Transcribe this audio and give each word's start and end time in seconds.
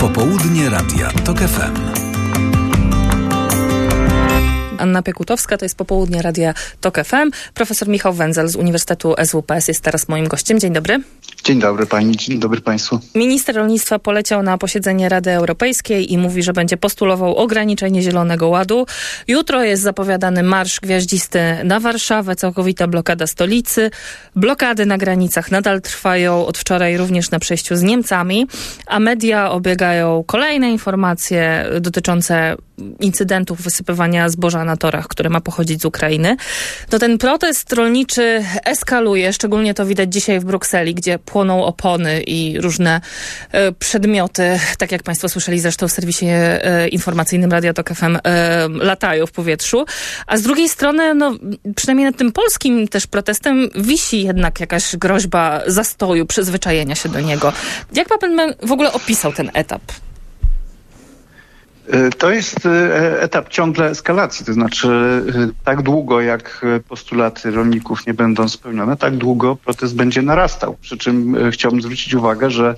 Popołudnie 0.00 0.70
Radia 0.70 1.08
TOK 1.24 1.38
FM. 1.38 2.09
Anna 4.80 5.02
Piekutowska, 5.02 5.56
to 5.56 5.64
jest 5.64 5.76
popołudnie 5.76 6.22
Radia 6.22 6.54
TOK 6.80 7.04
FM. 7.04 7.30
Profesor 7.54 7.88
Michał 7.88 8.12
Węzel 8.12 8.48
z 8.48 8.56
Uniwersytetu 8.56 9.14
SWPS 9.24 9.68
jest 9.68 9.80
teraz 9.80 10.08
moim 10.08 10.28
gościem. 10.28 10.60
Dzień 10.60 10.72
dobry. 10.72 11.00
Dzień 11.44 11.60
dobry 11.60 11.86
pani, 11.86 12.16
dzień 12.16 12.38
dobry 12.38 12.60
państwu. 12.60 13.00
Minister 13.14 13.56
rolnictwa 13.56 13.98
poleciał 13.98 14.42
na 14.42 14.58
posiedzenie 14.58 15.08
Rady 15.08 15.30
Europejskiej 15.30 16.12
i 16.12 16.18
mówi, 16.18 16.42
że 16.42 16.52
będzie 16.52 16.76
postulował 16.76 17.36
ograniczenie 17.36 18.02
Zielonego 18.02 18.48
Ładu. 18.48 18.86
Jutro 19.28 19.64
jest 19.64 19.82
zapowiadany 19.82 20.42
marsz 20.42 20.80
gwiaździsty 20.80 21.40
na 21.64 21.80
Warszawę, 21.80 22.36
całkowita 22.36 22.86
blokada 22.86 23.26
stolicy. 23.26 23.90
Blokady 24.36 24.86
na 24.86 24.98
granicach 24.98 25.50
nadal 25.50 25.80
trwają 25.80 26.46
od 26.46 26.58
wczoraj 26.58 26.96
również 26.96 27.30
na 27.30 27.38
przejściu 27.38 27.76
z 27.76 27.82
Niemcami, 27.82 28.46
a 28.86 29.00
media 29.00 29.50
obiegają 29.50 30.24
kolejne 30.26 30.70
informacje 30.70 31.66
dotyczące 31.80 32.56
incydentów 33.00 33.62
wysypywania 33.62 34.28
zboża 34.28 34.64
na 34.64 34.69
które 35.08 35.30
ma 35.30 35.40
pochodzić 35.40 35.82
z 35.82 35.84
Ukrainy. 35.84 36.36
To 36.90 36.98
ten 36.98 37.18
protest 37.18 37.72
rolniczy 37.72 38.44
eskaluje, 38.64 39.32
szczególnie 39.32 39.74
to 39.74 39.86
widać 39.86 40.12
dzisiaj 40.12 40.40
w 40.40 40.44
Brukseli, 40.44 40.94
gdzie 40.94 41.18
płoną 41.18 41.64
opony 41.64 42.22
i 42.22 42.60
różne 42.60 43.00
e, 43.52 43.72
przedmioty, 43.72 44.60
tak 44.78 44.92
jak 44.92 45.02
Państwo 45.02 45.28
słyszeli 45.28 45.60
zresztą 45.60 45.88
w 45.88 45.92
serwisie 45.92 46.26
e, 46.28 46.88
informacyjnym 46.88 47.52
Radio 47.52 47.74
Tok 47.74 47.90
FM, 47.94 48.18
e, 48.24 48.68
latają 48.68 49.26
w 49.26 49.32
powietrzu. 49.32 49.84
A 50.26 50.36
z 50.36 50.42
drugiej 50.42 50.68
strony, 50.68 51.14
no, 51.14 51.34
przynajmniej 51.76 52.06
nad 52.06 52.16
tym 52.16 52.32
polskim 52.32 52.88
też 52.88 53.06
protestem 53.06 53.68
wisi 53.76 54.22
jednak 54.22 54.60
jakaś 54.60 54.96
groźba 54.96 55.60
zastoju, 55.66 56.26
przyzwyczajenia 56.26 56.94
się 56.94 57.08
do 57.08 57.20
niego. 57.20 57.52
Jak 57.92 58.08
Pan 58.08 58.54
w 58.62 58.72
ogóle 58.72 58.92
opisał 58.92 59.32
ten 59.32 59.50
etap? 59.54 59.82
E, 61.90 62.10
to 62.10 62.30
jest 62.30 62.66
e, 62.66 63.22
etap 63.22 63.48
ciągle 63.48 63.90
eskalacji, 63.90 64.46
to 64.46 64.52
znaczy 64.52 64.88
e, 64.88 65.64
tak 65.64 65.82
długo 65.82 66.20
jak 66.20 66.66
postulaty 66.88 67.50
rolników 67.50 68.06
nie 68.06 68.14
będą 68.14 68.48
spełnione, 68.48 68.96
tak 68.96 69.16
długo 69.16 69.56
protest 69.56 69.96
będzie 69.96 70.22
narastał. 70.22 70.76
Przy 70.80 70.98
czym 70.98 71.36
chciałbym 71.50 71.82
zwrócić 71.82 72.14
uwagę, 72.14 72.50
że 72.50 72.74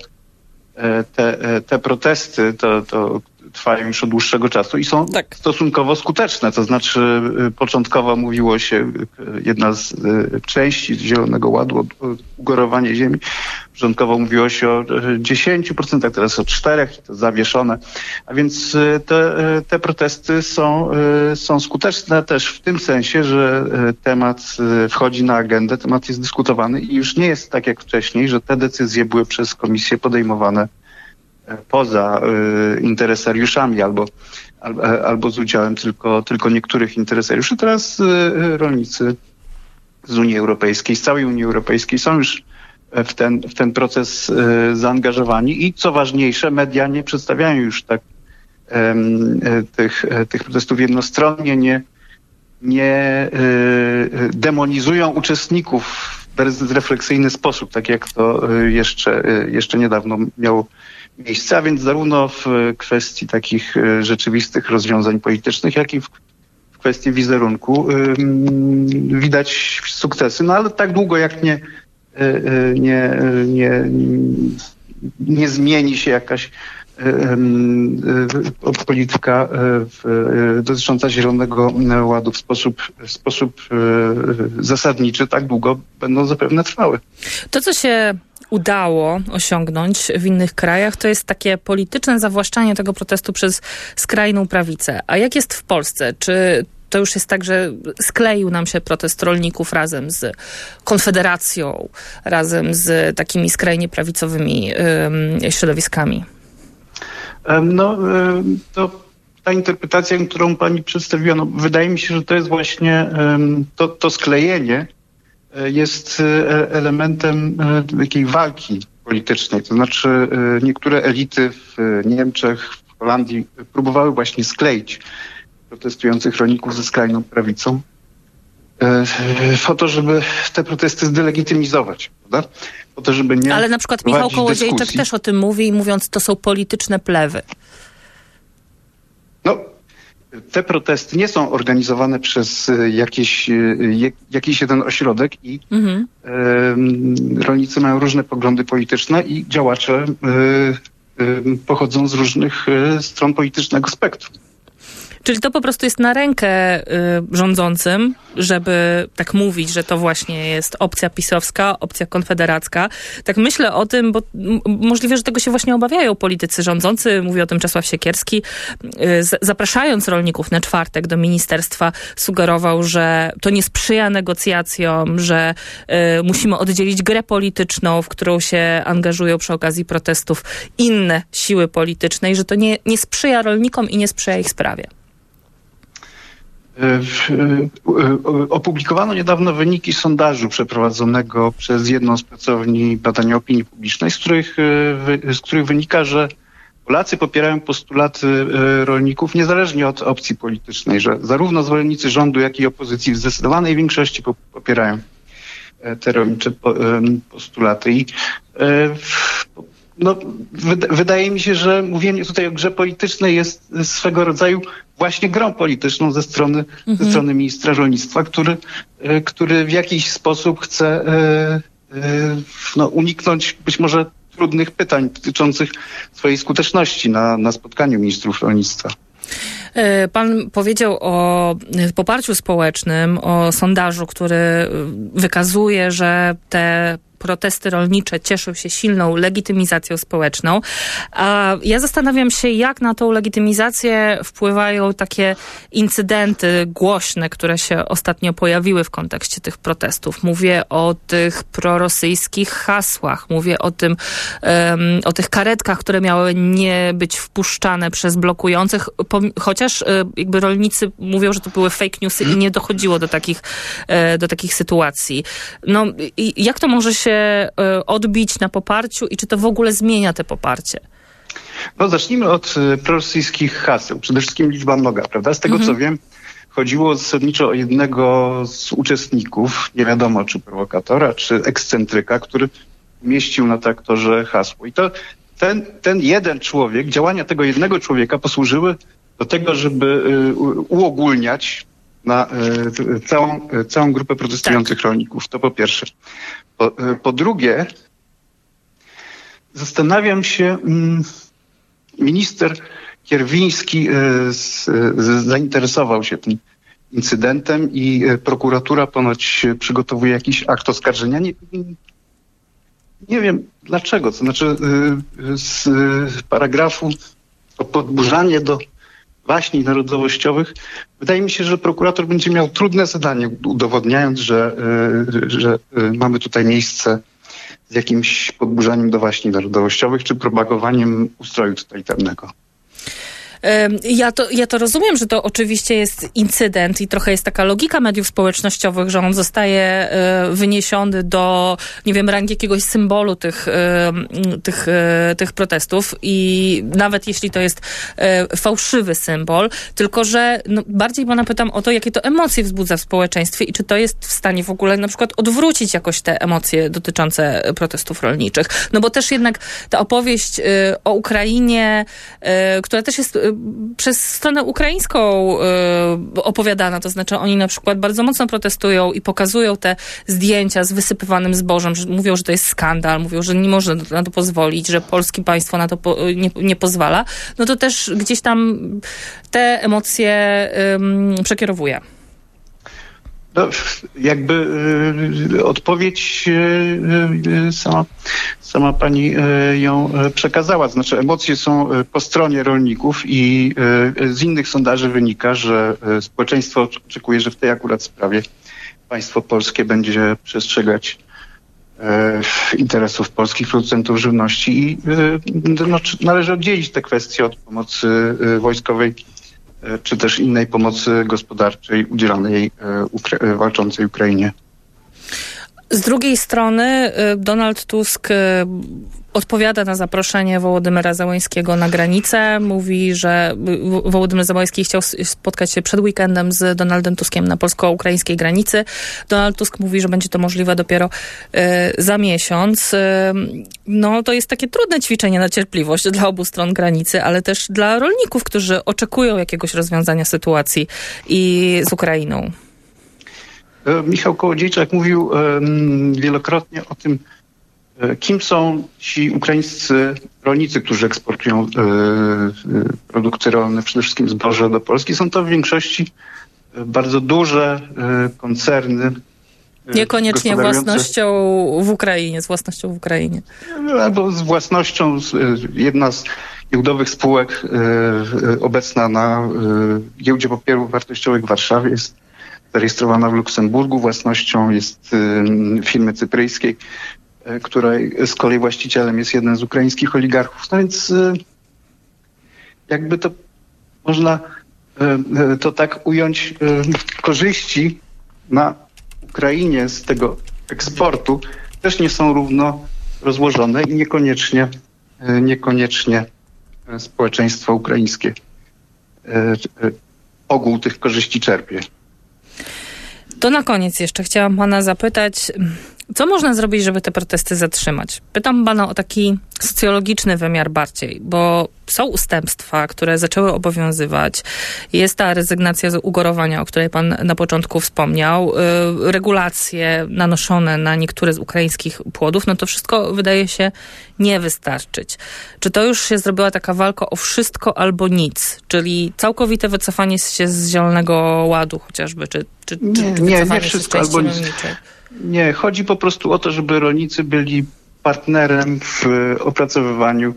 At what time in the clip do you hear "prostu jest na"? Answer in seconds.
155.61-156.13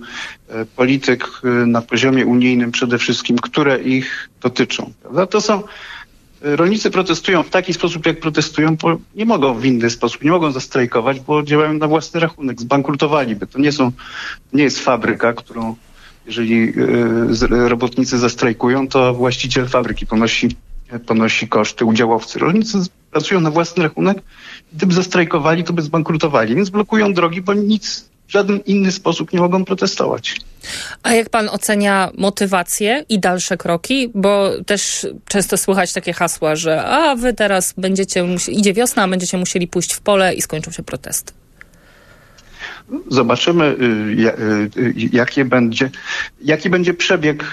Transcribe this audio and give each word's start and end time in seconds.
e, 0.48 0.64
polityk 0.64 1.28
e, 1.44 1.48
na 1.48 1.82
poziomie 1.82 2.26
unijnym 2.26 2.72
przede 2.72 2.98
wszystkim, 2.98 3.36
które 3.38 3.82
ich 3.82 4.28
dotyczą. 4.42 4.92
Prawda? 5.02 5.26
To 5.26 5.40
są 5.40 5.62
e, 6.42 6.56
rolnicy 6.56 6.90
protestują 6.90 7.42
w 7.42 7.50
taki 7.50 7.72
sposób, 7.72 8.06
jak 8.06 8.20
protestują, 8.20 8.76
bo 8.76 8.98
nie 9.14 9.24
mogą 9.24 9.54
w 9.54 9.64
inny 9.64 9.90
sposób, 9.90 10.24
nie 10.24 10.30
mogą 10.30 10.52
zastrajkować, 10.52 11.20
bo 11.20 11.42
działają 11.42 11.72
na 11.72 11.88
własny 11.88 12.20
rachunek, 12.20 12.60
zbankrutowaliby. 12.60 13.46
To 13.46 13.58
nie 13.58 13.72
są, 13.72 13.92
nie 14.52 14.62
jest 14.62 14.80
fabryka, 14.80 15.32
którą 15.32 15.76
jeżeli 16.26 16.72
robotnicy 17.50 18.18
zastrajkują, 18.18 18.88
to 18.88 19.14
właściciel 19.14 19.68
fabryki 19.68 20.06
ponosi, 20.06 20.48
ponosi 21.06 21.48
koszty, 21.48 21.84
udziałowcy. 21.84 22.38
Rolnicy 22.38 22.78
pracują 23.10 23.40
na 23.40 23.50
własny 23.50 23.82
rachunek. 23.82 24.18
Gdyby 24.72 24.94
zastrajkowali, 24.94 25.64
to 25.64 25.72
by 25.72 25.82
zbankrutowali, 25.82 26.54
więc 26.54 26.70
blokują 26.70 27.14
drogi, 27.14 27.42
bo 27.42 27.54
nic 27.54 28.04
w 28.26 28.32
żaden 28.32 28.60
inny 28.66 28.92
sposób 28.92 29.32
nie 29.32 29.40
mogą 29.40 29.64
protestować. 29.64 30.36
A 31.02 31.12
jak 31.12 31.30
pan 31.30 31.48
ocenia 31.48 32.10
motywację 32.18 33.04
i 33.08 33.20
dalsze 33.20 33.56
kroki? 33.56 34.10
Bo 34.14 34.50
też 34.66 35.06
często 35.28 35.56
słychać 35.56 35.92
takie 35.92 36.12
hasła, 36.12 36.56
że 36.56 36.84
a 36.84 37.16
wy 37.16 37.34
teraz 37.34 37.74
będziecie, 37.78 38.26
idzie 38.48 38.72
wiosna, 38.72 39.02
a 39.02 39.08
będziecie 39.08 39.38
musieli 39.38 39.68
pójść 39.68 39.92
w 39.92 40.00
pole 40.00 40.34
i 40.34 40.42
skończą 40.42 40.70
się 40.70 40.82
protesty. 40.82 41.32
Zobaczymy, 43.08 43.64
y, 43.64 44.78
y, 44.78 44.94
jakie 45.12 45.44
będzie, 45.44 45.90
jaki 46.40 46.70
będzie 46.70 46.94
przebieg 46.94 47.44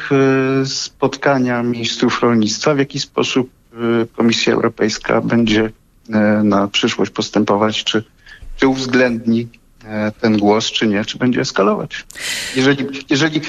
y, 0.61 0.65
spotkania 0.65 1.63
ministrów 1.63 2.21
rolnictwa, 2.21 2.75
w 2.75 2.79
jaki 2.79 2.99
sposób 2.99 3.49
Komisja 4.15 4.53
Europejska 4.53 5.21
będzie 5.21 5.71
na 6.43 6.67
przyszłość 6.67 7.11
postępować, 7.11 7.83
czy, 7.83 8.03
czy 8.57 8.67
uwzględni 8.67 9.47
ten 10.21 10.37
głos, 10.37 10.71
czy 10.71 10.87
nie, 10.87 11.05
czy 11.05 11.17
będzie 11.17 11.41
eskalować. 11.41 12.05
Jeżeli, 12.55 12.87
jeżeli 13.09 13.41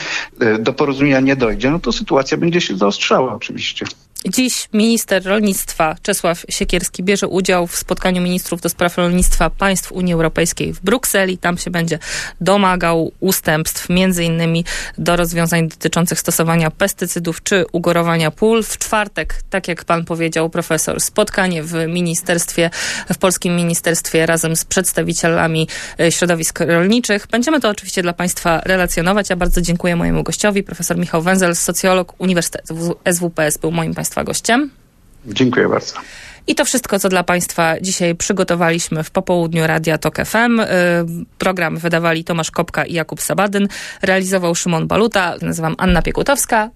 do 0.59 0.73
porozumienia 0.73 1.21
nie 1.21 1.37
dojdzie, 1.37 1.71
no 1.71 1.79
to 1.79 1.93
sytuacja 1.93 2.37
będzie 2.37 2.61
się 2.61 2.77
zaostrzała 2.77 3.35
oczywiście. 3.35 3.87
Dziś 4.29 4.69
minister 4.73 5.25
rolnictwa 5.25 5.97
Czesław 6.03 6.45
Siekierski 6.49 7.03
bierze 7.03 7.29
udział 7.29 7.67
w 7.67 7.77
spotkaniu 7.77 8.23
ministrów 8.23 8.61
do 8.61 8.69
spraw 8.69 8.97
rolnictwa 8.97 9.51
państw 9.51 9.93
Unii 9.93 10.15
Europejskiej 10.15 10.73
w 10.73 10.81
Brukseli. 10.81 11.39
Tam 11.39 11.59
się 11.59 11.71
będzie 11.71 11.99
domagał 12.41 13.13
ustępstw, 13.21 13.89
między 13.89 14.25
innymi 14.25 14.65
do 14.99 15.17
rozwiązań 15.17 15.69
dotyczących 15.69 16.21
stosowania 16.21 16.71
pestycydów 16.71 17.43
czy 17.43 17.65
ugorowania 17.73 18.31
pól. 18.31 18.63
W 18.63 18.79
czwartek, 18.79 19.43
tak 19.51 19.69
jak 19.69 19.85
pan 19.85 20.05
powiedział 20.05 20.51
profesor, 20.51 21.01
spotkanie 21.01 21.63
w 21.63 21.75
ministerstwie, 21.89 22.71
w 23.15 23.19
polskim 23.19 23.57
ministerstwie 23.57 24.27
razem 24.27 24.57
z 24.57 24.65
przedstawicielami 24.65 25.69
e, 26.01 26.13
środowisk 26.13 26.61
rolniczych. 26.61 27.27
Będziemy 27.31 27.61
to 27.61 27.69
oczywiście 27.69 28.03
dla 28.03 28.13
państwa 28.13 28.61
relacjonować. 28.65 29.31
Ja 29.31 29.37
bardzo 29.37 29.61
dziękuję 29.61 29.97
mojemu 29.97 30.23
gościowi, 30.23 30.63
profesor 30.63 30.97
Michał 30.99 31.23
Węzel, 31.23 31.57
socjolog 31.57 32.15
Uniwersytetu 32.19 32.97
SWPS 33.13 33.59
był 33.59 33.71
moim 33.71 33.95
państwa 33.95 34.14
Państwa 34.15 34.25
gościem. 34.25 34.71
Dziękuję 35.27 35.69
bardzo. 35.69 35.95
I 36.47 36.55
to 36.55 36.65
wszystko, 36.65 36.99
co 36.99 37.09
dla 37.09 37.25
Państwa 37.25 37.81
dzisiaj 37.81 38.15
przygotowaliśmy 38.15 39.05
w 39.05 39.11
popołudniu 39.11 39.67
Radia 39.67 39.99
Tok 39.99 40.17
FM. 40.17 40.61
Y, 40.61 40.67
program 41.39 41.77
wydawali 41.77 42.25
Tomasz 42.25 42.51
Kopka 42.51 42.85
i 42.85 42.93
Jakub 42.93 43.21
Sabadyn. 43.21 43.69
Realizował 44.03 44.55
Szymon 44.55 44.87
Baluta. 44.87 45.35
Nazywam 45.43 45.75
Anna 45.79 46.03
Piekutowska. 46.03 46.71